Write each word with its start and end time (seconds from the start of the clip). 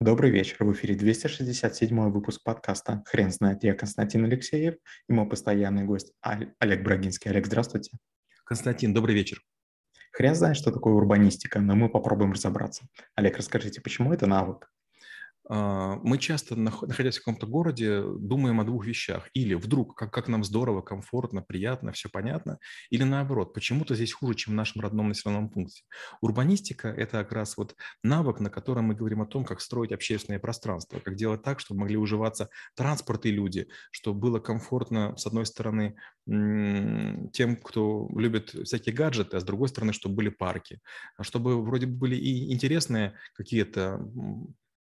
Добрый 0.00 0.30
вечер. 0.30 0.58
В 0.60 0.72
эфире 0.74 0.94
267 0.94 2.10
выпуск 2.10 2.44
подкаста 2.44 3.02
«Хрен 3.06 3.32
знает». 3.32 3.64
Я 3.64 3.74
Константин 3.74 4.26
Алексеев 4.26 4.76
и 5.08 5.12
мой 5.12 5.28
постоянный 5.28 5.82
гость 5.82 6.12
Олег 6.20 6.84
Брагинский. 6.84 7.32
Олег, 7.32 7.46
здравствуйте. 7.46 7.90
Константин, 8.44 8.94
добрый 8.94 9.16
вечер. 9.16 9.42
Хрен 10.12 10.36
знает, 10.36 10.56
что 10.56 10.70
такое 10.70 10.94
урбанистика, 10.94 11.58
но 11.58 11.74
мы 11.74 11.88
попробуем 11.88 12.30
разобраться. 12.30 12.86
Олег, 13.16 13.38
расскажите, 13.38 13.80
почему 13.80 14.12
это 14.12 14.28
навык? 14.28 14.70
А, 15.48 15.96
мы 16.02 16.18
часто, 16.18 16.56
находясь 16.56 17.16
в 17.16 17.20
каком-то 17.20 17.46
городе, 17.46 18.02
думаем 18.02 18.60
о 18.60 18.64
двух 18.64 18.86
вещах. 18.86 19.28
Или 19.32 19.54
вдруг, 19.54 19.96
как, 19.96 20.12
как 20.12 20.28
нам 20.28 20.44
здорово, 20.44 20.82
комфортно, 20.82 21.42
приятно, 21.42 21.92
все 21.92 22.08
понятно. 22.10 22.58
Или 22.90 23.04
наоборот, 23.04 23.54
почему-то 23.54 23.94
здесь 23.94 24.12
хуже, 24.12 24.34
чем 24.34 24.52
в 24.52 24.56
нашем 24.56 24.82
родном 24.82 25.08
населенном 25.08 25.48
пункте. 25.48 25.82
Урбанистика– 26.20 26.88
это 26.96 27.18
как 27.18 27.32
раз 27.32 27.56
вот 27.56 27.74
навык, 28.02 28.40
на 28.40 28.50
котором 28.50 28.86
мы 28.86 28.94
говорим 28.94 29.22
о 29.22 29.26
том, 29.26 29.44
как 29.44 29.60
строить 29.60 29.92
общественное 29.92 30.38
пространство, 30.38 31.00
как 31.00 31.16
делать 31.16 31.42
так, 31.42 31.60
чтобы 31.60 31.80
могли 31.80 31.96
уживаться 31.96 32.50
транспорт 32.76 33.24
и 33.26 33.30
люди, 33.30 33.68
чтобы 33.90 34.20
было 34.20 34.40
комфортно, 34.40 35.16
с 35.16 35.26
одной 35.26 35.46
стороны, 35.46 35.96
тем, 36.26 37.56
кто 37.56 38.06
любит 38.14 38.50
всякие 38.50 38.94
гаджеты, 38.94 39.38
а 39.38 39.40
с 39.40 39.44
другой 39.44 39.68
стороны, 39.68 39.94
чтобы 39.94 40.16
были 40.16 40.28
парки, 40.28 40.80
а 41.16 41.24
чтобы 41.24 41.62
вроде 41.62 41.86
бы 41.86 41.96
были 41.96 42.16
и 42.16 42.52
интересные 42.52 43.14
какие-то 43.34 43.98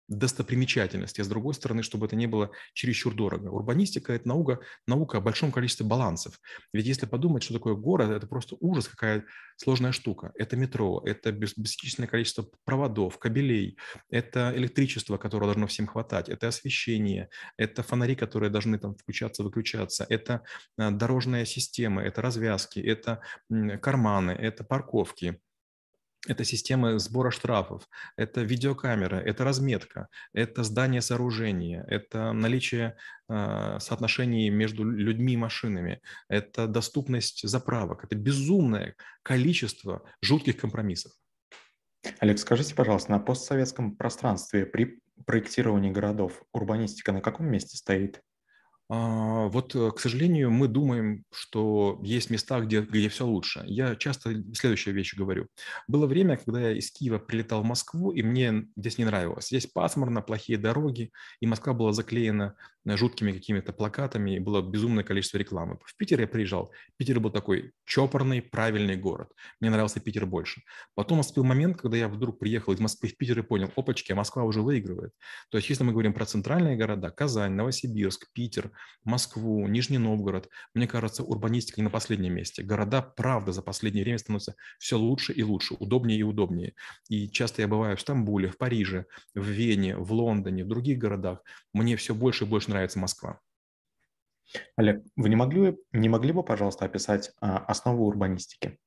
достопримечательности, 0.09 1.21
а 1.21 1.25
с 1.25 1.29
другой 1.29 1.55
стороны, 1.55 1.83
чтобы 1.83 2.07
это 2.07 2.17
не 2.17 2.27
было 2.27 2.51
чересчур 2.75 3.15
дорого. 3.15 3.49
Урбанистика– 3.49 4.13
это 4.15 4.29
наука, 4.29 4.61
наука 4.87 5.19
о 5.19 5.21
большом 5.21 5.53
количестве 5.53 5.87
балансов. 5.87 6.41
Ведь 6.73 6.87
если 6.87 7.07
подумать, 7.07 7.43
что 7.43 7.55
такое 7.55 7.75
город, 7.75 8.11
это 8.11 8.27
просто 8.27 8.57
ужас, 8.61 8.89
какая 8.89 9.25
сложная 9.57 9.93
штука. 9.93 10.33
Это 10.35 10.57
метро, 10.57 11.03
это 11.05 11.33
бесчисленное 11.33 12.09
количество 12.09 12.49
проводов, 12.65 13.19
кабелей, 13.19 13.79
это 14.11 14.53
электричество, 14.55 15.17
которое 15.17 15.47
должно 15.47 15.67
всем 15.67 15.87
хватать, 15.87 16.29
это 16.29 16.49
освещение, 16.49 17.29
это 17.57 17.83
фонари, 17.83 18.15
которые 18.15 18.51
должны 18.51 18.79
там 18.79 18.95
включаться, 18.95 19.43
выключаться, 19.43 20.07
это 20.09 20.43
а, 20.79 20.91
дорожная 20.91 21.45
система, 21.45 22.03
это 22.03 22.23
развязки, 22.23 22.79
это 22.79 23.23
карманы, 23.81 24.33
это 24.33 24.63
парковки, 24.63 25.41
это 26.27 26.45
система 26.45 26.99
сбора 26.99 27.31
штрафов, 27.31 27.89
это 28.17 28.43
видеокамера, 28.43 29.17
это 29.17 29.45
разметка, 29.45 30.09
это 30.33 30.63
здание 30.63 31.01
сооружения, 31.01 31.85
это 31.89 32.33
наличие 32.33 32.97
э, 33.29 33.79
соотношений 33.81 34.51
между 34.51 34.85
людьми 34.85 35.35
и 35.35 35.37
машинами, 35.37 36.01
это 36.29 36.67
доступность 36.67 37.49
заправок, 37.49 38.05
это 38.05 38.17
безумное 38.17 38.95
количество 39.23 40.03
жутких 40.21 40.57
компромиссов. 40.57 41.13
Олег, 42.21 42.39
скажите, 42.39 42.75
пожалуйста, 42.75 43.13
на 43.13 43.19
постсоветском 43.19 43.97
пространстве 43.97 44.67
при 44.67 45.01
проектировании 45.25 45.91
городов 45.91 46.43
урбанистика 46.53 47.13
на 47.13 47.21
каком 47.21 47.47
месте 47.47 47.77
стоит? 47.77 48.23
А, 48.89 49.49
вот, 49.49 49.75
э, 49.75 49.91
к 49.91 49.99
сожалению, 49.99 50.51
мы 50.53 50.69
думаем, 50.69 51.25
что 51.33 51.99
есть 52.05 52.31
места, 52.31 52.61
где, 52.61 52.83
где 52.83 53.09
все 53.09 53.27
лучше. 53.27 53.65
Я 53.67 53.97
часто 53.97 54.33
следующую 54.55 54.95
вещь 54.95 55.15
говорю. 55.17 55.49
Было 55.89 56.07
время, 56.07 56.37
когда 56.37 56.61
я 56.61 56.73
из 56.73 56.93
Киева 56.93 57.19
прилетал 57.19 57.63
в 57.63 57.67
Москву, 57.67 58.13
и 58.13 58.23
мне 58.23 58.69
здесь 58.77 58.99
не 58.99 59.05
нравилось. 59.05 59.49
Здесь 59.49 59.67
пасмурно, 59.67 60.23
плохие 60.23 60.57
дороги, 60.57 61.11
и 61.41 61.47
Москва 61.47 61.73
была 61.73 61.93
заклеена 61.93 62.55
жуткими 62.95 63.33
какими-то 63.33 63.73
плакатами, 63.73 64.37
и 64.37 64.39
было 64.39 64.63
безумное 64.63 65.03
количество 65.03 65.39
рекламы. 65.39 65.79
В 65.85 65.97
Питер 65.97 66.21
я 66.21 66.29
приезжал. 66.29 66.71
Питер 66.97 67.19
был 67.19 67.31
такой 67.31 67.73
чопорный, 67.85 68.41
правильный 68.41 68.97
город. 68.97 69.33
Мне 69.61 69.71
нравился 69.71 69.99
Питер 69.99 70.27
больше. 70.27 70.63
Потом 70.95 71.19
наступил 71.19 71.43
момент, 71.45 71.79
когда 71.79 71.97
я 71.97 72.09
вдруг 72.09 72.39
приехал 72.39 72.73
из 72.73 72.79
Москвы 72.79 73.09
в 73.09 73.17
Питер 73.17 73.41
и 73.41 73.43
понял, 73.43 73.73
опачки, 73.77 74.13
а 74.13 74.15
Москва 74.15 74.45
уже 74.45 74.63
выигрывает. 74.63 75.13
То 75.51 75.59
есть, 75.59 75.69
если 75.69 75.83
мы 75.83 75.93
говорим 75.93 76.13
про 76.13 76.27
центральные 76.27 76.77
города, 76.77 77.11
Казань, 77.11 77.53
Новосибирск, 77.53 78.29
Питер, 78.33 78.71
Москву, 79.03 79.67
Нижний 79.67 79.99
Новгород, 79.99 80.49
мне 80.75 80.87
кажется, 80.87 81.25
урбанистика 81.25 81.81
не 81.81 81.85
на 81.85 81.91
последнем 81.91 82.35
месте. 82.35 82.63
Города, 82.63 83.03
правда, 83.03 83.53
за 83.53 83.63
последнее 83.63 84.05
время 84.05 84.19
становятся 84.19 84.55
все 84.79 84.97
лучше 84.97 85.33
и 85.33 85.43
лучше, 85.43 85.75
удобнее 85.75 86.19
и 86.19 86.23
удобнее. 86.23 86.75
И 87.09 87.29
часто 87.29 87.63
я 87.63 87.69
бываю 87.69 87.97
в 87.97 88.01
Стамбуле, 88.01 88.49
в 88.49 88.59
Париже, 88.59 89.07
в 89.35 89.45
Вене, 89.45 89.97
в 89.97 90.13
Лондоне, 90.13 90.65
в 90.65 90.69
других 90.69 90.99
городах. 90.99 91.43
Мне 91.73 91.97
все 91.97 92.15
больше 92.15 92.45
и 92.45 92.47
больше 92.47 92.71
Москва. 92.97 93.41
Олег, 94.77 95.05
вы 95.17 95.29
не 95.29 95.37
могли, 95.37 95.77
не 95.93 96.09
могли 96.09 96.33
бы, 96.33 96.43
пожалуйста, 96.43 96.85
описать 96.85 97.33
а, 97.41 97.59
основу 97.59 98.07
урбанистики? 98.07 98.79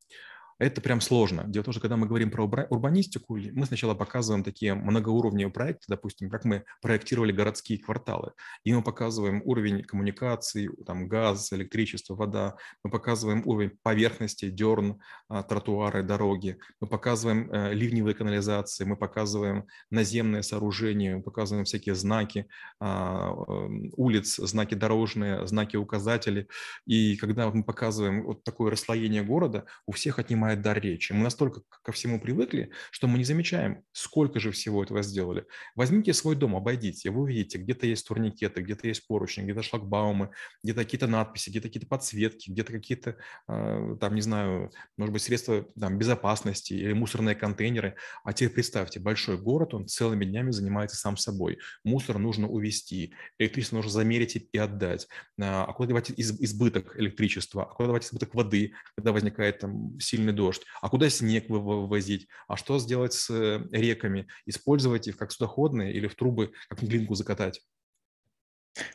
Это 0.60 0.82
прям 0.82 1.00
сложно. 1.00 1.46
Дело 1.48 1.64
в 1.64 1.66
том, 1.66 1.72
что 1.72 1.82
когда 1.82 1.96
мы 1.96 2.06
говорим 2.06 2.30
про 2.32 2.44
урбанистику, 2.44 3.38
мы 3.38 3.66
сначала 3.66 3.96
показываем 3.96 4.44
такие 4.44 4.74
многоуровневые 4.74 5.54
проекты, 5.54 5.86
допустим, 5.88 6.30
как 6.30 6.44
мы 6.44 6.66
проектировали 6.82 7.32
городские 7.32 7.80
кварталы. 7.80 8.34
И 8.66 8.74
мы 8.74 8.84
показываем 8.84 9.42
уровень 9.46 9.84
коммуникаций, 9.84 10.70
там 10.86 11.08
газ, 11.08 11.54
электричество, 11.54 12.16
вода. 12.16 12.58
Мы 12.84 12.92
показываем 12.92 13.42
уровень 13.46 13.72
поверхности, 13.82 14.50
дерн, 14.50 15.00
а, 15.30 15.44
тротуары, 15.44 16.04
дороги. 16.04 16.58
Мы 16.82 16.88
показываем 16.88 17.50
э, 17.52 17.74
ливневые 17.74 18.14
канализации, 18.14 18.84
мы 18.84 18.98
показываем 18.98 19.66
наземные 19.90 20.44
сооружения, 20.44 21.16
мы 21.16 21.24
показываем 21.24 21.64
всякие 21.64 21.96
знаки 21.96 22.48
а, 22.82 23.30
эм, 23.48 23.92
улиц, 23.96 24.36
знаки 24.36 24.74
дорожные, 24.74 25.48
знаки 25.48 25.78
указатели. 25.78 26.50
И 26.86 27.16
когда 27.16 27.50
мы 27.50 27.64
показываем 27.64 28.26
вот 28.26 28.44
такое 28.44 28.72
расслоение 28.72 29.24
города, 29.24 29.64
у 29.86 29.94
всех 29.94 30.20
отнимает 30.20 30.49
отнимает 30.50 30.62
дар 30.62 30.80
речи. 30.80 31.14
Мы 31.14 31.24
настолько 31.24 31.62
ко 31.84 31.92
всему 31.92 32.20
привыкли, 32.20 32.72
что 32.92 33.08
мы 33.08 33.18
не 33.18 33.24
замечаем, 33.24 33.84
сколько 33.92 34.40
же 34.40 34.52
всего 34.52 34.84
этого 34.84 35.02
сделали. 35.04 35.46
Возьмите 35.76 36.14
свой 36.14 36.36
дом, 36.36 36.56
обойдите, 36.56 37.10
вы 37.12 37.22
увидите, 37.22 37.58
где-то 37.58 37.88
есть 37.88 38.08
турникеты, 38.08 38.62
где-то 38.62 38.88
есть 38.88 39.08
поручни, 39.08 39.44
где-то 39.44 39.64
шлагбаумы, 39.64 40.32
где-то 40.64 40.84
какие-то 40.84 41.08
надписи, 41.08 41.50
где-то 41.50 41.68
какие-то 41.68 41.88
подсветки, 41.88 42.50
где-то 42.52 42.74
какие-то, 42.74 43.16
а, 43.48 43.96
там, 43.98 44.16
не 44.16 44.22
знаю, 44.22 44.72
может 44.98 45.14
быть, 45.14 45.22
средства 45.22 45.66
там, 45.80 45.98
безопасности 45.98 46.74
или 46.74 46.94
мусорные 46.94 47.36
контейнеры. 47.36 47.96
А 48.24 48.34
теперь 48.34 48.54
представьте, 48.54 49.00
большой 49.00 49.38
город, 49.38 49.74
он 49.74 49.88
целыми 49.88 50.26
днями 50.26 50.52
занимается 50.52 50.98
сам 50.98 51.18
собой. 51.18 51.60
Мусор 51.84 52.18
нужно 52.18 52.48
увезти, 52.48 53.14
электричество 53.38 53.78
нужно 53.78 53.92
замерить 53.92 54.36
и 54.52 54.58
отдать. 54.58 55.08
А, 55.40 55.66
а 55.66 55.74
куда 55.74 55.90
девать 55.90 56.12
избыток 56.18 56.98
электричества? 57.00 57.64
А 57.64 57.74
куда 57.74 57.88
девать 57.90 58.06
избыток 58.06 58.36
воды, 58.36 58.74
когда 58.96 59.12
возникает 59.12 59.60
там 59.60 60.00
сильный 60.00 60.34
дождь, 60.40 60.64
а 60.82 60.90
куда 60.90 61.10
снег 61.10 61.50
вывозить, 61.50 62.28
а 62.48 62.56
что 62.56 62.80
сделать 62.80 63.14
с 63.14 63.30
э, 63.30 63.62
реками, 63.72 64.28
использовать 64.46 65.08
их 65.08 65.18
как 65.18 65.32
судоходные 65.32 65.94
или 65.94 66.08
в 66.08 66.16
трубы, 66.16 66.54
как 66.70 66.82
глинку 66.82 67.16
закатать. 67.16 67.62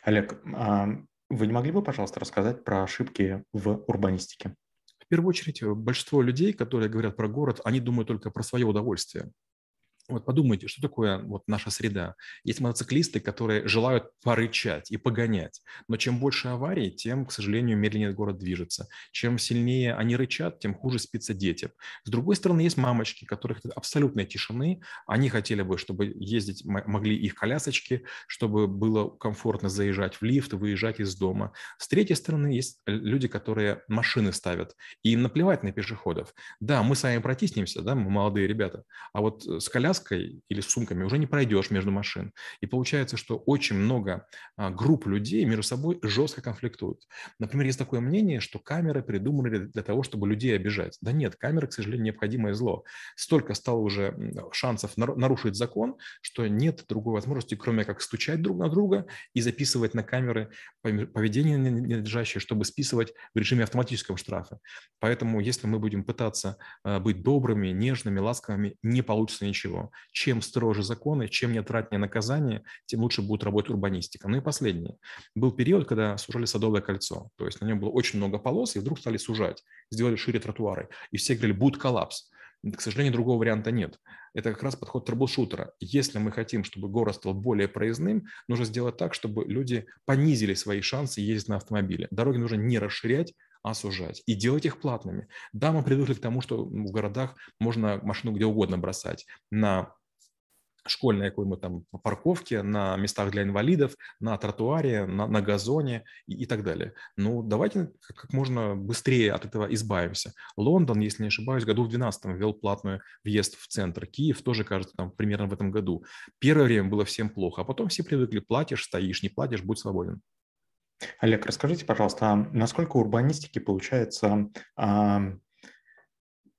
Олег, 0.02 0.40
вы 0.44 1.46
не 1.46 1.52
могли 1.52 1.72
бы, 1.72 1.82
пожалуйста, 1.82 2.20
рассказать 2.20 2.64
про 2.64 2.84
ошибки 2.84 3.44
в 3.52 3.84
урбанистике? 3.86 4.54
В 5.00 5.08
первую 5.08 5.28
очередь, 5.30 5.62
большинство 5.62 6.22
людей, 6.22 6.52
которые 6.52 6.88
говорят 6.88 7.16
про 7.16 7.28
город, 7.28 7.60
они 7.64 7.80
думают 7.80 8.08
только 8.08 8.30
про 8.30 8.42
свое 8.42 8.64
удовольствие. 8.64 9.30
Вот 10.08 10.26
подумайте, 10.26 10.68
что 10.68 10.82
такое 10.82 11.18
вот 11.18 11.44
наша 11.46 11.70
среда. 11.70 12.14
Есть 12.44 12.60
мотоциклисты, 12.60 13.20
которые 13.20 13.66
желают 13.66 14.10
порычать 14.22 14.90
и 14.90 14.98
погонять, 14.98 15.62
но 15.88 15.96
чем 15.96 16.18
больше 16.18 16.48
аварий, 16.48 16.90
тем, 16.90 17.24
к 17.24 17.32
сожалению, 17.32 17.78
медленнее 17.78 18.12
город 18.12 18.38
движется. 18.38 18.88
Чем 19.12 19.38
сильнее 19.38 19.94
они 19.94 20.16
рычат, 20.16 20.58
тем 20.58 20.74
хуже 20.74 20.98
спится 20.98 21.32
детям. 21.32 21.70
С 22.04 22.10
другой 22.10 22.36
стороны, 22.36 22.60
есть 22.60 22.76
мамочки, 22.76 23.24
которых 23.24 23.60
абсолютной 23.74 24.26
тишины. 24.26 24.82
Они 25.06 25.30
хотели 25.30 25.62
бы, 25.62 25.78
чтобы 25.78 26.12
ездить 26.16 26.64
могли 26.64 27.16
их 27.16 27.34
колясочки, 27.34 28.04
чтобы 28.26 28.68
было 28.68 29.08
комфортно 29.08 29.68
заезжать 29.70 30.16
в 30.16 30.22
лифт, 30.22 30.52
выезжать 30.52 31.00
из 31.00 31.16
дома. 31.16 31.52
С 31.78 31.88
третьей 31.88 32.16
стороны, 32.16 32.48
есть 32.48 32.80
люди, 32.86 33.26
которые 33.26 33.82
машины 33.88 34.32
ставят, 34.32 34.76
и 35.02 35.12
им 35.12 35.22
наплевать 35.22 35.62
на 35.62 35.72
пешеходов. 35.72 36.34
Да, 36.60 36.82
мы 36.82 36.94
с 36.94 37.02
вами 37.02 37.18
протиснемся, 37.18 37.82
да, 37.82 37.94
мы 37.94 38.10
молодые 38.10 38.46
ребята, 38.46 38.84
а 39.12 39.20
вот 39.20 39.44
с 39.44 39.68
коляской 39.68 39.93
коляской 39.94 40.42
или 40.48 40.60
сумками 40.60 41.04
уже 41.04 41.18
не 41.18 41.26
пройдешь 41.26 41.70
между 41.70 41.90
машин. 41.90 42.32
И 42.60 42.66
получается, 42.66 43.16
что 43.16 43.36
очень 43.36 43.76
много 43.76 44.26
а, 44.56 44.70
групп 44.70 45.06
людей 45.06 45.44
между 45.44 45.62
собой 45.62 45.98
жестко 46.02 46.42
конфликтуют. 46.42 47.02
Например, 47.38 47.66
есть 47.66 47.78
такое 47.78 48.00
мнение, 48.00 48.40
что 48.40 48.58
камеры 48.58 49.02
придумали 49.02 49.66
для 49.66 49.82
того, 49.82 50.02
чтобы 50.02 50.28
людей 50.28 50.54
обижать. 50.56 50.98
Да 51.00 51.12
нет, 51.12 51.36
камеры, 51.36 51.66
к 51.66 51.72
сожалению, 51.72 52.04
необходимое 52.04 52.54
зло. 52.54 52.84
Столько 53.16 53.54
стало 53.54 53.78
уже 53.78 54.14
шансов 54.52 54.96
нарушить 54.96 55.56
закон, 55.56 55.96
что 56.20 56.46
нет 56.46 56.84
другой 56.88 57.14
возможности, 57.14 57.54
кроме 57.54 57.84
как 57.84 58.00
стучать 58.00 58.42
друг 58.42 58.58
на 58.58 58.68
друга 58.68 59.06
и 59.34 59.40
записывать 59.40 59.94
на 59.94 60.02
камеры 60.02 60.50
поведение 60.82 61.58
ненадлежащее, 61.58 62.40
чтобы 62.40 62.64
списывать 62.64 63.12
в 63.34 63.38
режиме 63.38 63.64
автоматического 63.64 64.16
штрафа. 64.16 64.58
Поэтому, 65.00 65.40
если 65.40 65.66
мы 65.66 65.78
будем 65.78 66.04
пытаться 66.04 66.56
а, 66.82 67.00
быть 67.00 67.22
добрыми, 67.22 67.68
нежными, 67.68 68.18
ласковыми, 68.20 68.76
не 68.82 69.02
получится 69.02 69.44
ничего. 69.44 69.83
Чем 70.12 70.42
строже 70.42 70.82
законы, 70.82 71.28
чем 71.28 71.52
неотвратнее 71.52 71.98
наказание, 71.98 72.62
тем 72.86 73.00
лучше 73.00 73.22
будет 73.22 73.44
работать 73.44 73.70
урбанистика. 73.70 74.28
Ну 74.28 74.38
и 74.38 74.40
последнее. 74.40 74.96
Был 75.34 75.52
период, 75.52 75.86
когда 75.86 76.16
сужали 76.18 76.44
Садовое 76.44 76.80
кольцо. 76.80 77.30
То 77.36 77.46
есть 77.46 77.60
на 77.60 77.66
нем 77.66 77.80
было 77.80 77.90
очень 77.90 78.18
много 78.18 78.38
полос, 78.38 78.76
и 78.76 78.78
вдруг 78.78 78.98
стали 78.98 79.16
сужать, 79.16 79.64
сделали 79.90 80.16
шире 80.16 80.40
тротуары. 80.40 80.88
И 81.10 81.16
все 81.16 81.34
говорили, 81.34 81.56
будет 81.56 81.80
коллапс. 81.80 82.30
к 82.76 82.80
сожалению, 82.80 83.12
другого 83.12 83.38
варианта 83.38 83.70
нет. 83.70 83.98
Это 84.34 84.52
как 84.52 84.62
раз 84.64 84.74
подход 84.74 85.06
трэблшутера. 85.06 85.72
Если 85.80 86.18
мы 86.18 86.32
хотим, 86.32 86.64
чтобы 86.64 86.88
город 86.88 87.14
стал 87.14 87.34
более 87.34 87.68
проездным, 87.68 88.24
нужно 88.48 88.64
сделать 88.64 88.96
так, 88.96 89.14
чтобы 89.14 89.44
люди 89.44 89.86
понизили 90.06 90.54
свои 90.54 90.80
шансы 90.80 91.20
ездить 91.20 91.48
на 91.48 91.56
автомобиле. 91.56 92.08
Дороги 92.10 92.38
нужно 92.38 92.56
не 92.56 92.78
расширять, 92.78 93.32
а 93.64 93.74
сужать. 93.74 94.22
И 94.26 94.34
делать 94.34 94.66
их 94.66 94.78
платными. 94.78 95.26
Да, 95.52 95.72
мы 95.72 95.82
привыкли 95.82 96.14
к 96.14 96.20
тому, 96.20 96.42
что 96.42 96.64
в 96.64 96.92
городах 96.92 97.34
можно 97.58 97.98
машину 98.02 98.34
где 98.34 98.44
угодно 98.44 98.78
бросать. 98.78 99.26
На 99.50 99.94
школьной 100.86 101.30
какой-нибудь 101.30 101.62
там 101.62 101.84
парковке, 102.02 102.62
на 102.62 102.94
местах 102.98 103.30
для 103.30 103.42
инвалидов, 103.42 103.96
на 104.20 104.36
тротуаре, 104.36 105.06
на, 105.06 105.26
на 105.26 105.40
газоне 105.40 106.04
и, 106.26 106.42
и 106.42 106.46
так 106.46 106.62
далее. 106.62 106.92
Ну, 107.16 107.42
давайте 107.42 107.90
как, 108.02 108.16
как 108.16 108.32
можно 108.34 108.76
быстрее 108.76 109.32
от 109.32 109.46
этого 109.46 109.72
избавимся. 109.72 110.34
Лондон, 110.58 111.00
если 111.00 111.22
не 111.22 111.28
ошибаюсь, 111.28 111.64
году 111.64 111.84
в 111.84 111.88
12 111.88 112.26
ввел 112.36 112.52
платный 112.52 113.00
въезд 113.24 113.56
в 113.56 113.66
центр. 113.68 114.04
Киев 114.06 114.42
тоже, 114.42 114.64
кажется, 114.64 114.94
там 114.94 115.10
примерно 115.10 115.46
в 115.46 115.54
этом 115.54 115.70
году. 115.70 116.04
Первое 116.38 116.66
время 116.66 116.90
было 116.90 117.06
всем 117.06 117.30
плохо, 117.30 117.62
а 117.62 117.64
потом 117.64 117.88
все 117.88 118.04
привыкли, 118.04 118.40
платишь, 118.40 118.84
стоишь, 118.84 119.22
не 119.22 119.30
платишь, 119.30 119.62
будь 119.62 119.78
свободен. 119.78 120.20
Олег, 121.18 121.46
расскажите, 121.46 121.84
пожалуйста, 121.84 122.26
а 122.26 122.36
насколько 122.52 122.96
урбанистики 122.96 123.58
получается 123.58 124.50
а, 124.76 125.22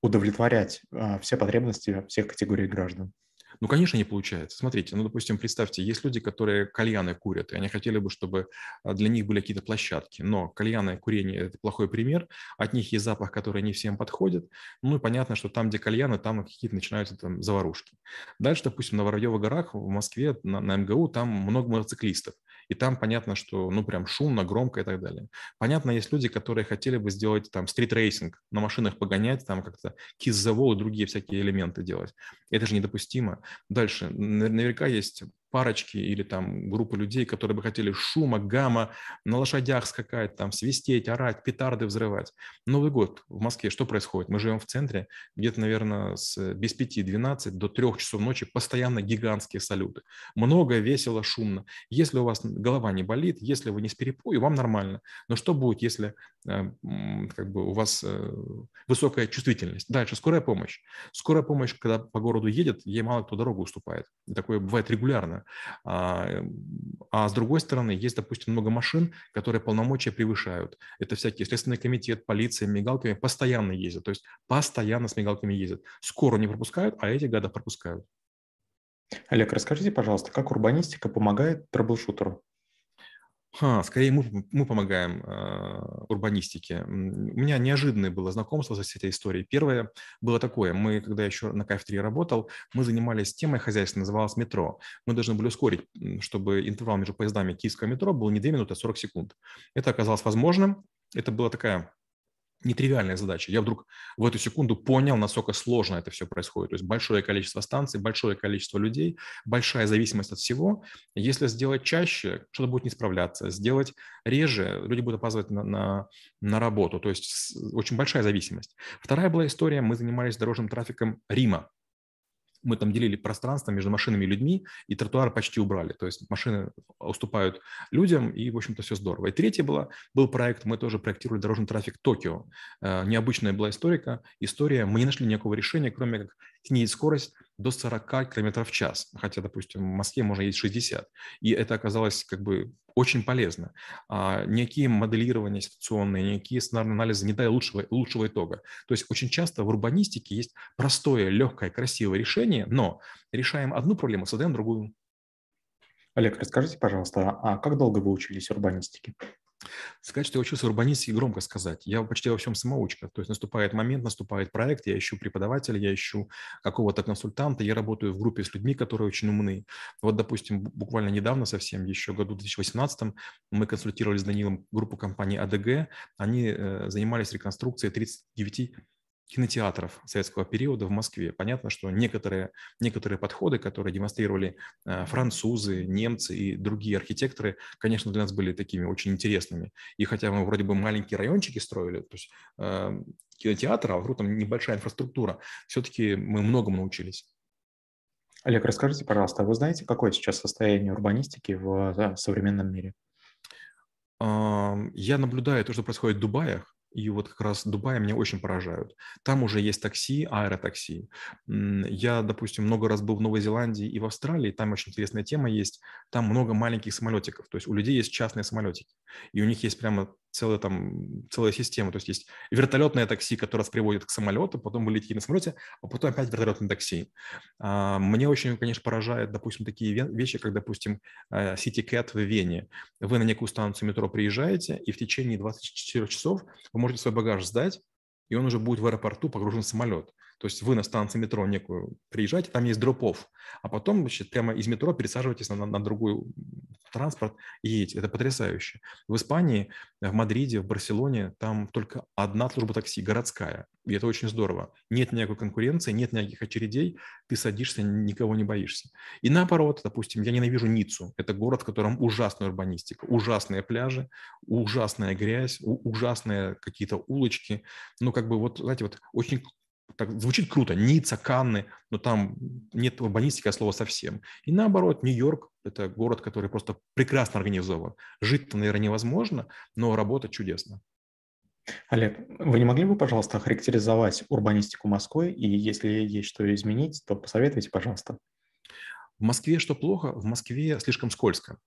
удовлетворять 0.02 0.82
а, 0.92 1.20
все 1.20 1.38
потребности 1.38 2.06
всех 2.08 2.28
категорий 2.28 2.68
граждан? 2.68 3.14
Ну, 3.62 3.68
конечно, 3.68 3.98
не 3.98 4.04
получается. 4.04 4.58
Смотрите, 4.58 4.96
ну, 4.96 5.04
допустим, 5.04 5.38
представьте, 5.38 5.84
есть 5.84 6.04
люди, 6.04 6.20
которые 6.20 6.66
кальяны 6.66 7.16
курят, 7.16 7.54
и 7.54 7.56
они 7.56 7.70
хотели 7.70 7.98
бы, 7.98 8.10
чтобы 8.10 8.48
для 8.84 9.10
них 9.10 9.26
были 9.26 9.40
какие-то 9.40 9.64
площадки. 9.64 10.22
Но 10.22 10.50
кальяны, 10.50 10.98
курение– 10.98 11.40
это 11.42 11.58
плохой 11.58 11.90
пример. 11.90 12.28
От 12.58 12.74
них 12.74 12.92
есть 12.92 13.06
запах, 13.06 13.32
который 13.32 13.62
не 13.62 13.72
всем 13.72 13.98
подходит. 13.98 14.50
Ну, 14.82 14.98
и 14.98 15.00
понятно, 15.00 15.36
что 15.36 15.50
там, 15.50 15.70
где 15.70 15.80
кальяны, 15.80 16.18
там 16.18 16.44
какие-то 16.44 16.76
начинаются 16.76 17.16
там 17.18 17.42
заварушки. 17.42 17.98
Дальше, 18.40 18.64
допустим, 18.66 18.98
на 18.98 19.04
Воробьевых 19.04 19.42
горах 19.42 19.74
в 19.74 19.88
Москве, 19.88 20.38
на, 20.44 20.60
на 20.60 20.78
МГУ, 20.78 21.08
там 21.08 21.30
много 21.30 21.70
мотоциклистов. 21.70 22.34
И 22.70 22.76
там 22.76 22.98
понятно, 22.98 23.36
что, 23.36 23.70
ну, 23.70 23.84
прям 23.84 24.08
шумно, 24.08 24.44
громко 24.44 24.82
и 24.82 24.84
так 24.84 25.02
далее. 25.02 25.28
Понятно, 25.58 25.92
есть 25.92 26.12
люди, 26.12 26.28
которые 26.28 26.66
хотели 26.66 26.98
бы 26.98 27.12
сделать 27.12 27.52
там 27.52 27.68
стрит-рейсинг, 27.68 28.42
на 28.52 28.62
машинах 28.62 28.98
погонять, 28.98 29.46
там 29.46 29.64
как-то 29.64 29.96
киз-завол 30.18 30.74
и 30.74 30.78
другие 30.78 31.06
всякие 31.06 31.42
элементы 31.42 31.84
делать. 31.84 32.14
Это 32.50 32.66
же 32.66 32.76
недопустимо. 32.76 33.42
Дальше. 33.70 34.10
Наверняка 34.10 34.88
есть 34.88 35.24
парочки 35.56 35.96
или 35.96 36.22
там 36.22 36.70
группы 36.70 36.98
людей, 36.98 37.26
которые 37.26 37.56
бы 37.56 37.62
хотели 37.62 37.94
шума, 37.94 38.40
гама, 38.40 38.92
на 39.24 39.38
лошадях 39.38 39.86
скакать, 39.86 40.36
там 40.36 40.52
свистеть, 40.52 41.08
орать, 41.08 41.46
петарды 41.46 41.86
взрывать. 41.86 42.34
Новый 42.66 42.92
год 42.92 43.24
в 43.30 43.40
Москве, 43.40 43.70
что 43.70 43.86
происходит? 43.86 44.28
Мы 44.28 44.38
живем 44.38 44.60
в 44.60 44.66
центре, 44.66 45.08
где-то, 45.38 45.62
наверное, 45.62 46.18
с 46.18 46.54
без 46.56 46.74
пяти 46.74 47.04
12 47.04 47.58
до 47.58 47.70
3 47.70 47.98
часов 47.98 48.20
ночи 48.20 48.46
постоянно 48.46 49.02
гигантские 49.02 49.62
салюты. 49.62 50.02
Много, 50.36 50.80
весело, 50.80 51.24
шумно. 51.24 51.64
Если 51.90 52.20
у 52.20 52.26
вас 52.26 52.42
голова 52.44 52.92
не 52.92 53.04
болит, 53.04 53.38
если 53.40 53.70
вы 53.70 53.82
не 53.82 53.88
с 53.88 53.96
перепою, 53.96 54.42
вам 54.42 54.56
нормально. 54.56 55.00
Но 55.30 55.38
что 55.38 55.54
будет, 55.54 55.82
если 55.82 56.16
э, 56.50 56.64
как 57.34 57.50
бы 57.50 57.70
у 57.70 57.72
вас 57.72 58.04
э, 58.04 58.32
высокая 58.90 59.28
чувствительность? 59.28 59.88
Дальше, 59.88 60.18
скорая 60.18 60.42
помощь. 60.42 60.82
Скорая 61.14 61.44
помощь, 61.44 61.74
когда 61.80 62.00
по 62.00 62.20
городу 62.20 62.48
едет, 62.48 62.82
ей 62.84 63.04
мало 63.04 63.24
кто 63.24 63.38
дорогу 63.38 63.62
уступает. 63.62 64.08
И 64.28 64.34
такое 64.34 64.60
бывает 64.60 64.92
регулярно. 64.92 65.45
А, 65.84 66.28
эм, 66.28 66.98
а 67.12 67.28
с 67.28 67.34
другой 67.34 67.60
стороны, 67.60 67.92
есть, 67.92 68.16
допустим, 68.16 68.54
много 68.54 68.70
машин, 68.70 69.14
которые 69.32 69.62
полномочия 69.62 70.12
превышают. 70.12 70.78
Это 71.00 71.16
всякие 71.16 71.46
Следственный 71.46 71.78
комитет, 71.78 72.26
полиция, 72.26 72.68
мигалками 72.68 73.14
постоянно 73.14 73.72
ездят. 73.72 74.04
То 74.04 74.10
есть 74.10 74.24
постоянно 74.48 75.08
с 75.08 75.16
мигалками 75.16 75.54
ездят. 75.54 75.82
Скоро 76.02 76.38
не 76.38 76.48
пропускают, 76.48 76.96
а 77.00 77.10
эти 77.10 77.26
года 77.26 77.50
пропускают. 77.50 78.06
Олег, 79.30 79.54
расскажите, 79.54 79.92
пожалуйста, 79.92 80.32
как 80.32 80.52
урбанистика 80.52 81.10
помогает 81.10 81.70
трэблшутеру? 81.70 82.44
Ха, 83.58 83.82
скорее 83.84 84.12
мы, 84.12 84.46
мы 84.52 84.66
помогаем 84.66 85.24
э, 85.24 86.06
урбанистике. 86.10 86.84
У 86.84 86.92
меня 86.92 87.58
неожиданное 87.58 88.12
было 88.12 88.30
знакомство 88.34 88.76
с 88.76 88.96
этой 88.98 89.12
историей. 89.12 89.46
Первое 89.50 89.92
было 90.20 90.40
такое. 90.40 90.74
Мы, 90.74 91.00
когда 91.00 91.26
еще 91.26 91.54
на 91.54 91.64
кафедре 91.64 92.02
работал, 92.02 92.50
мы 92.74 92.84
занимались 92.84 93.34
темой 93.34 93.62
хозяйства, 93.62 94.00
называлась 94.00 94.36
метро. 94.36 94.80
Мы 95.06 95.14
должны 95.14 95.36
были 95.36 95.48
ускорить, 95.48 95.88
чтобы 96.20 96.68
интервал 96.68 96.98
между 96.98 97.14
поездами 97.14 97.54
киевского 97.54 97.88
метро 97.88 98.14
был 98.14 98.30
не 98.30 98.42
2 98.42 98.52
минуты, 98.52 98.74
а 98.74 98.76
40 98.76 98.98
секунд. 98.98 99.38
Это 99.74 99.92
оказалось 99.92 100.26
возможным. 100.26 100.84
Это 101.14 101.32
была 101.32 101.50
такая 101.50 101.94
нетривиальная 102.66 103.16
задача. 103.16 103.52
Я 103.52 103.62
вдруг 103.62 103.86
в 104.18 104.26
эту 104.26 104.38
секунду 104.38 104.76
понял, 104.76 105.16
насколько 105.16 105.54
сложно 105.54 105.96
это 105.96 106.12
все 106.12 106.28
происходит. 106.28 106.72
То 106.72 106.76
есть 106.76 106.86
большое 106.86 107.24
количество 107.24 107.62
станций, 107.62 108.00
большое 108.00 108.36
количество 108.36 108.78
людей, 108.78 109.18
большая 109.46 109.88
зависимость 109.88 110.32
от 110.32 110.40
всего. 110.40 110.84
Если 111.16 111.48
сделать 111.48 111.84
чаще, 111.84 112.46
что-то 112.52 112.70
будет 112.70 112.84
не 112.84 112.90
справляться. 112.90 113.50
Сделать 113.50 113.94
реже, 114.26 114.82
люди 114.86 115.02
будут 115.02 115.20
опаздывать 115.20 115.52
на, 115.52 115.64
на, 115.64 116.08
на 116.42 116.60
работу. 116.60 117.00
То 117.00 117.10
есть 117.10 117.56
очень 117.74 117.96
большая 117.96 118.24
зависимость. 118.24 118.76
Вторая 119.00 119.30
была 119.30 119.46
история, 119.46 119.82
мы 119.82 119.96
занимались 119.96 120.38
дорожным 120.38 120.68
трафиком 120.68 121.22
Рима 121.30 121.70
мы 122.66 122.78
там 122.78 122.92
делили 122.92 123.16
пространство 123.16 123.72
между 123.72 123.90
машинами 123.90 124.26
и 124.26 124.28
людьми, 124.28 124.66
и 124.88 124.96
тротуар 124.96 125.32
почти 125.32 125.60
убрали. 125.60 125.94
То 125.94 126.06
есть 126.06 126.30
машины 126.30 126.72
уступают 127.00 127.62
людям, 127.92 128.32
и, 128.32 128.50
в 128.50 128.58
общем-то, 128.58 128.82
все 128.82 128.96
здорово. 128.96 129.28
И 129.28 129.32
третье 129.32 129.64
было, 129.64 129.90
был 130.14 130.28
проект, 130.28 130.66
мы 130.66 130.78
тоже 130.78 131.00
проектировали 131.00 131.42
дорожный 131.42 131.68
трафик 131.68 131.98
Токио. 132.00 132.46
Э, 132.82 133.06
необычная 133.06 133.54
была 133.54 133.70
историка, 133.70 134.22
история. 134.40 134.86
Мы 134.86 135.00
не 135.00 135.06
нашли 135.06 135.26
никакого 135.26 135.54
решения, 135.54 135.92
кроме 135.92 136.20
как 136.20 136.36
снизить 136.64 136.92
скорость 136.92 137.34
до 137.58 137.72
40 137.72 138.34
км 138.34 138.64
в 138.64 138.72
час, 138.72 139.12
хотя, 139.16 139.42
допустим, 139.42 139.82
в 139.82 139.96
Москве 139.96 140.24
можно 140.24 140.42
ездить 140.42 140.60
60. 140.60 141.08
И 141.42 141.52
это 141.52 141.76
оказалось 141.76 142.24
как 142.24 142.42
бы 142.42 142.74
очень 142.96 143.24
полезно. 143.24 143.74
А 144.10 144.46
никакие 144.46 144.88
моделирования 144.88 145.62
ситуационные, 145.62 146.36
никакие 146.36 146.62
сценарные 146.62 146.94
анализы 146.94 147.26
не 147.26 147.34
дали 147.34 147.48
лучшего, 147.48 147.86
лучшего 147.90 148.28
итога. 148.28 148.62
То 148.88 148.94
есть 148.94 149.06
очень 149.10 149.30
часто 149.30 149.64
в 149.64 149.68
урбанистике 149.68 150.36
есть 150.36 150.54
простое, 150.78 151.30
легкое, 151.30 151.70
красивое 151.70 152.18
решение, 152.18 152.66
но 152.68 153.00
решаем 153.32 153.74
одну 153.74 153.96
проблему, 153.96 154.26
создаем 154.26 154.54
другую. 154.54 154.94
Олег, 156.14 156.40
расскажите, 156.40 156.78
пожалуйста, 156.78 157.32
а 157.42 157.58
как 157.58 157.78
долго 157.78 158.00
вы 158.00 158.12
учились 158.12 158.50
урбанистике? 158.50 159.14
Сказать, 160.02 160.28
что 160.28 160.38
я 160.38 160.42
учился 160.42 160.66
в 160.66 160.70
урбанистике, 160.70 161.14
громко 161.14 161.42
сказать. 161.42 161.86
Я 161.86 162.04
почти 162.04 162.30
во 162.30 162.38
всем 162.38 162.56
самоучка. 162.56 163.10
То 163.10 163.22
есть 163.22 163.30
наступает 163.30 163.74
момент, 163.74 164.04
наступает 164.04 164.52
проект, 164.52 164.88
я 164.88 164.98
ищу 164.98 165.18
преподавателя, 165.18 165.80
я 165.80 165.94
ищу 165.94 166.30
какого-то 166.64 167.04
консультанта, 167.04 167.64
я 167.64 167.76
работаю 167.76 168.14
в 168.14 168.20
группе 168.20 168.44
с 168.44 168.54
людьми, 168.54 168.74
которые 168.76 169.08
очень 169.08 169.30
умны. 169.30 169.66
Вот, 170.02 170.16
допустим, 170.16 170.64
буквально 170.64 171.10
недавно 171.10 171.46
совсем, 171.46 171.86
еще 171.86 172.14
году 172.14 172.36
2018, 172.36 173.14
мы 173.52 173.68
консультировали 173.68 174.18
с 174.18 174.24
Данилом 174.24 174.66
группу 174.72 174.98
компании 174.98 175.38
АДГ. 175.38 175.90
Они 176.18 176.48
э, 176.48 176.90
занимались 176.90 177.32
реконструкцией 177.34 177.92
39 177.92 178.72
кинотеатров 179.28 180.00
советского 180.06 180.46
периода 180.46 180.86
в 180.86 180.92
Москве. 180.92 181.34
Понятно, 181.34 181.70
что 181.70 181.90
некоторые, 181.90 182.52
некоторые 182.80 183.18
подходы, 183.18 183.58
которые 183.58 183.94
демонстрировали 183.94 184.58
э, 184.86 185.06
французы, 185.06 185.86
немцы 185.86 186.36
и 186.36 186.56
другие 186.56 186.98
архитекторы, 186.98 187.58
конечно, 187.80 188.12
для 188.12 188.24
нас 188.24 188.32
были 188.32 188.54
такими 188.54 188.86
очень 188.86 189.12
интересными. 189.12 189.72
И 189.98 190.06
хотя 190.06 190.32
мы 190.32 190.46
вроде 190.46 190.64
бы 190.64 190.76
маленькие 190.76 191.18
райончики 191.18 191.60
строили, 191.60 192.02
то 192.02 192.14
есть 192.14 192.30
э, 192.60 193.02
кинотеатр, 193.38 193.92
а 193.92 193.98
вокруг 193.98 194.18
там 194.18 194.38
небольшая 194.38 194.78
инфраструктура, 194.78 195.40
все-таки 195.68 196.16
мы 196.16 196.42
многому 196.42 196.78
научились. 196.78 197.28
Олег, 198.44 198.64
расскажите, 198.64 199.06
пожалуйста, 199.06 199.44
вы 199.44 199.56
знаете, 199.56 199.86
какое 199.86 200.12
сейчас 200.12 200.40
состояние 200.40 200.94
урбанистики 200.94 201.54
в 201.54 202.16
современном 202.16 202.72
мире? 202.72 202.94
Я 204.20 205.18
наблюдаю 205.18 205.66
то, 205.66 205.74
что 205.74 205.82
происходит 205.82 206.18
в 206.18 206.22
Дубаях, 206.22 206.75
и 206.96 207.10
вот 207.10 207.28
как 207.28 207.42
раз 207.42 207.66
Дубай 207.66 208.00
меня 208.00 208.16
очень 208.16 208.40
поражают. 208.40 208.96
Там 209.24 209.44
уже 209.44 209.60
есть 209.60 209.82
такси, 209.82 210.28
аэротакси. 210.30 211.10
Я, 211.48 212.22
допустим, 212.22 212.64
много 212.66 212.88
раз 212.88 213.02
был 213.02 213.18
в 213.18 213.22
Новой 213.22 213.42
Зеландии 213.42 213.88
и 213.88 214.00
в 214.00 214.06
Австралии, 214.06 214.52
там 214.52 214.72
очень 214.72 214.92
интересная 214.92 215.24
тема 215.24 215.50
есть. 215.50 215.82
Там 216.10 216.26
много 216.26 216.54
маленьких 216.54 216.94
самолетиков, 216.94 217.50
то 217.50 217.58
есть 217.58 217.68
у 217.68 217.74
людей 217.74 217.96
есть 217.96 218.14
частные 218.14 218.44
самолетики. 218.44 218.96
И 219.34 219.42
у 219.42 219.46
них 219.46 219.62
есть 219.64 219.78
прямо 219.78 220.14
целая, 220.36 220.60
там, 220.60 221.28
целая 221.30 221.52
система. 221.52 221.92
То 221.92 221.98
есть 221.98 222.08
есть 222.10 222.28
вертолетное 222.52 223.08
такси, 223.08 223.38
которое 223.38 223.64
вас 223.64 223.70
приводит 223.70 224.06
к 224.06 224.10
самолету, 224.10 224.60
потом 224.60 224.86
вы 224.86 224.92
летите 224.92 225.16
на 225.16 225.22
самолете, 225.22 225.56
а 225.82 225.88
потом 225.88 226.12
опять 226.12 226.28
вертолетное 226.32 226.68
такси. 226.68 227.12
А, 227.60 228.00
мне 228.00 228.28
очень, 228.28 228.58
конечно, 228.58 228.84
поражает, 228.84 229.32
допустим, 229.32 229.66
такие 229.66 229.94
вещи, 229.94 230.38
как, 230.38 230.54
допустим, 230.54 231.00
э, 231.32 231.56
CityCat 231.56 232.12
в 232.14 232.20
Вене. 232.20 232.68
Вы 233.00 233.18
на 233.18 233.24
некую 233.24 233.48
станцию 233.48 233.90
метро 233.90 234.10
приезжаете, 234.10 234.78
и 234.86 234.92
в 234.92 234.98
течение 234.98 235.38
24 235.38 236.08
часов 236.08 236.44
вы 236.74 236.80
можете 236.80 237.02
свой 237.02 237.14
багаж 237.14 237.46
сдать, 237.46 237.80
и 238.30 238.36
он 238.36 238.46
уже 238.46 238.60
будет 238.60 238.80
в 238.80 238.88
аэропорту 238.88 239.30
погружен 239.30 239.62
в 239.62 239.68
самолет. 239.68 240.14
То 240.38 240.48
есть 240.48 240.62
вы 240.64 240.76
на 240.76 240.84
станции 240.84 241.18
метро 241.18 241.46
некую 241.48 241.98
приезжаете, 242.10 242.52
там 242.52 242.66
есть 242.66 242.80
дропов, 242.80 243.30
а 243.62 243.70
потом 243.70 244.02
значит, 244.02 244.30
прямо 244.30 244.54
из 244.54 244.68
метро 244.68 244.94
пересаживаетесь 244.94 245.50
на, 245.50 245.56
на, 245.56 245.66
на 245.66 245.84
другую 245.84 246.34
транспорт 246.92 247.36
и 247.62 247.70
едете. 247.70 248.00
Это 248.00 248.10
потрясающе. 248.10 248.80
В 249.08 249.16
Испании, 249.16 249.70
в 250.02 250.12
Мадриде, 250.14 250.60
в 250.60 250.66
Барселоне 250.66 251.34
там 251.40 251.68
только 251.68 252.06
одна 252.16 252.50
служба 252.50 252.74
такси, 252.74 253.02
городская. 253.02 253.68
И 253.86 253.94
это 253.94 254.08
очень 254.08 254.30
здорово. 254.30 254.74
Нет 254.90 255.12
никакой 255.12 255.36
конкуренции, 255.36 255.92
нет 255.92 256.12
никаких 256.12 256.42
очередей, 256.42 256.98
ты 257.28 257.36
садишься, 257.36 257.84
никого 257.84 258.36
не 258.36 258.44
боишься. 258.44 258.90
И 259.22 259.30
наоборот, 259.30 259.82
допустим, 259.84 260.24
я 260.24 260.32
ненавижу 260.32 260.68
Ниццу. 260.68 261.14
Это 261.18 261.34
город, 261.34 261.62
в 261.62 261.66
котором 261.66 262.02
ужасная 262.02 262.48
урбанистика, 262.48 263.06
ужасные 263.06 263.62
пляжи, 263.62 264.10
ужасная 264.48 265.16
грязь, 265.16 265.60
ужасные 265.62 266.56
какие-то 266.56 267.04
улочки. 267.08 267.64
Ну, 268.00 268.12
как 268.12 268.28
бы 268.28 268.40
вот, 268.40 268.58
знаете, 268.58 268.86
вот 268.86 269.00
очень 269.14 269.44
так 269.98 270.20
звучит 270.20 270.52
круто, 270.52 270.74
Ницца, 270.74 271.16
Канны, 271.16 271.66
но 271.92 271.98
там 272.00 272.36
нет 272.74 273.00
урбанистики 273.02 273.48
от 273.48 273.56
слова 273.56 273.72
совсем. 273.72 274.22
И 274.44 274.52
наоборот, 274.52 275.04
Нью-Йорк– 275.04 275.50
это 275.64 275.88
город, 275.88 276.22
который 276.22 276.50
просто 276.50 276.78
прекрасно 276.96 277.40
организован. 277.40 277.94
Жить-то, 278.20 278.58
наверное, 278.58 278.82
невозможно, 278.82 279.48
но 279.76 279.96
работать 279.96 280.32
чудесно. 280.32 280.82
Олег, 281.90 282.20
вы 282.40 282.60
не 282.60 282.66
могли 282.66 282.86
бы, 282.86 282.96
пожалуйста, 282.96 283.40
характеризовать 283.40 284.24
урбанистику 284.30 284.88
Москвы, 284.88 285.32
и 285.32 285.48
если 285.48 285.88
есть 285.90 286.30
что 286.30 286.54
изменить, 286.54 287.04
то 287.08 287.16
посоветуйте, 287.16 287.70
пожалуйста. 287.70 288.18
В 289.20 289.24
Москве 289.24 289.60
что 289.60 289.76
плохо? 289.76 290.12
В 290.12 290.26
Москве 290.26 290.78
слишком 290.80 291.10
скользко. 291.10 291.58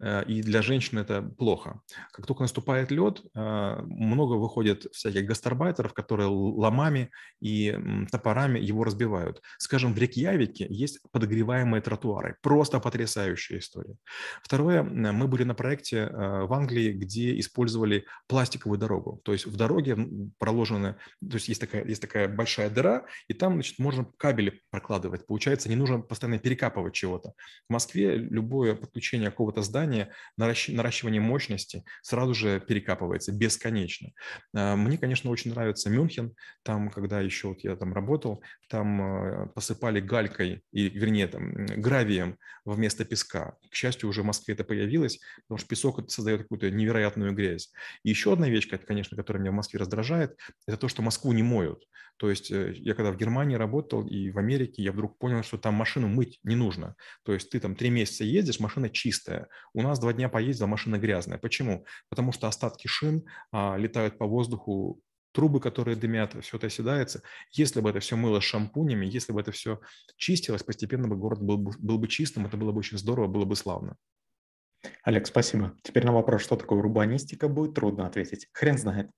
Э, 0.00 0.24
и 0.24 0.40
для 0.40 0.62
женщин 0.62 0.98
это 0.98 1.22
плохо. 1.22 1.80
Как 2.12 2.26
только 2.26 2.42
наступает 2.42 2.92
лед, 2.92 3.22
э, 3.34 3.82
много 3.82 4.34
выходит 4.34 4.86
всяких 4.92 5.26
гастарбайтеров, 5.26 5.94
которые 5.94 6.28
ломами 6.28 7.10
и 7.40 7.76
топорами 8.10 8.60
его 8.60 8.84
разбивают. 8.84 9.42
Скажем, 9.58 9.94
в 9.94 9.98
Рекьявике 9.98 10.66
есть 10.70 11.00
подогреваемые 11.10 11.80
тротуары. 11.82 12.36
Просто 12.40 12.78
потрясающая 12.78 13.58
история. 13.58 13.96
Второе, 14.42 14.82
мы 14.82 15.26
были 15.26 15.42
на 15.42 15.54
проекте 15.54 15.96
э, 15.96 16.46
в 16.46 16.52
Англии, 16.52 16.92
где 16.92 17.38
использовали 17.40 18.04
пластиковую 18.28 18.78
дорогу. 18.78 19.20
То 19.24 19.32
есть 19.32 19.46
в 19.46 19.56
дороге 19.56 19.96
проложены, 20.38 20.96
то 21.20 21.34
есть 21.34 21.48
есть 21.48 21.60
такая, 21.60 21.84
есть 21.84 22.00
такая 22.00 22.28
большая 22.28 22.70
дыра, 22.70 23.06
и 23.26 23.34
там 23.34 23.54
значит, 23.54 23.80
можно 23.80 24.06
кабели 24.18 24.60
прокладывать. 24.70 25.26
Получается, 25.26 25.68
не 25.68 25.76
нужно 25.76 26.00
постоянно 26.00 26.38
перекапывать 26.38 26.91
чего-то. 26.92 27.34
В 27.68 27.72
Москве 27.72 28.16
любое 28.16 28.74
подключение 28.74 29.30
какого-то 29.30 29.62
здания, 29.62 30.12
наращивание 30.36 31.20
мощности 31.20 31.84
сразу 32.02 32.34
же 32.34 32.60
перекапывается 32.60 33.32
бесконечно. 33.32 34.10
А, 34.54 34.76
мне, 34.76 34.98
конечно, 34.98 35.30
очень 35.30 35.52
нравится 35.52 35.90
Мюнхен. 35.90 36.34
Там, 36.62 36.90
когда 36.90 37.20
еще 37.20 37.48
вот 37.48 37.60
я 37.60 37.76
там 37.76 37.92
работал, 37.92 38.42
там 38.68 39.02
а, 39.02 39.46
посыпали 39.46 40.00
галькой, 40.00 40.62
и, 40.72 40.88
вернее, 40.88 41.28
там, 41.28 41.66
гравием 41.66 42.38
вместо 42.64 43.04
песка. 43.04 43.56
К 43.70 43.74
счастью, 43.74 44.08
уже 44.08 44.22
в 44.22 44.26
Москве 44.26 44.54
это 44.54 44.64
появилось, 44.64 45.20
потому 45.48 45.58
что 45.58 45.68
песок 45.68 46.10
создает 46.10 46.42
какую-то 46.42 46.70
невероятную 46.70 47.32
грязь. 47.32 47.72
И 48.02 48.10
еще 48.10 48.32
одна 48.32 48.48
вещь, 48.48 48.68
конечно, 48.86 49.16
которая 49.16 49.40
меня 49.40 49.52
в 49.52 49.56
Москве 49.56 49.80
раздражает, 49.80 50.38
это 50.66 50.76
то, 50.76 50.88
что 50.88 51.02
Москву 51.02 51.32
не 51.32 51.42
моют. 51.42 51.84
То 52.22 52.30
есть 52.30 52.52
э, 52.52 52.72
я 52.76 52.94
когда 52.94 53.10
в 53.10 53.16
Германии 53.16 53.56
работал 53.56 54.06
и 54.06 54.30
в 54.30 54.38
Америке, 54.38 54.80
я 54.80 54.92
вдруг 54.92 55.18
понял, 55.18 55.42
что 55.42 55.58
там 55.58 55.74
машину 55.74 56.06
мыть 56.06 56.38
не 56.44 56.54
нужно. 56.54 56.94
То 57.24 57.32
есть 57.32 57.50
ты 57.50 57.58
там 57.58 57.74
три 57.74 57.90
месяца 57.90 58.22
ездишь, 58.22 58.60
машина 58.60 58.90
чистая. 58.90 59.48
У 59.74 59.82
нас 59.82 59.98
два 59.98 60.12
дня 60.12 60.28
поездил, 60.28 60.68
машина 60.68 61.00
грязная. 61.00 61.38
Почему? 61.38 61.84
Потому 62.08 62.30
что 62.30 62.46
остатки 62.46 62.86
шин 62.86 63.24
а, 63.50 63.76
летают 63.76 64.18
по 64.18 64.26
воздуху, 64.26 65.00
трубы, 65.32 65.58
которые 65.58 65.96
дымят, 65.96 66.36
все 66.44 66.58
это 66.58 66.68
оседается. 66.68 67.24
Если 67.50 67.80
бы 67.80 67.90
это 67.90 67.98
все 67.98 68.14
мыло 68.14 68.40
шампунями, 68.40 69.04
если 69.04 69.32
бы 69.32 69.40
это 69.40 69.50
все 69.50 69.80
чистилось, 70.16 70.62
постепенно 70.62 71.08
бы 71.08 71.16
город 71.16 71.42
был 71.42 71.58
бы, 71.58 71.72
был 71.80 71.98
бы 71.98 72.06
чистым, 72.06 72.46
это 72.46 72.56
было 72.56 72.70
бы 72.70 72.78
очень 72.78 72.98
здорово, 72.98 73.26
было 73.26 73.46
бы 73.46 73.56
славно. 73.56 73.96
Олег, 75.02 75.26
спасибо. 75.26 75.76
Теперь 75.82 76.06
на 76.06 76.12
вопрос, 76.12 76.42
что 76.42 76.54
такое 76.54 76.78
урбанистика, 76.78 77.48
будет 77.48 77.74
трудно 77.74 78.06
ответить. 78.06 78.48
Хрен 78.52 78.78
знает. 78.78 79.10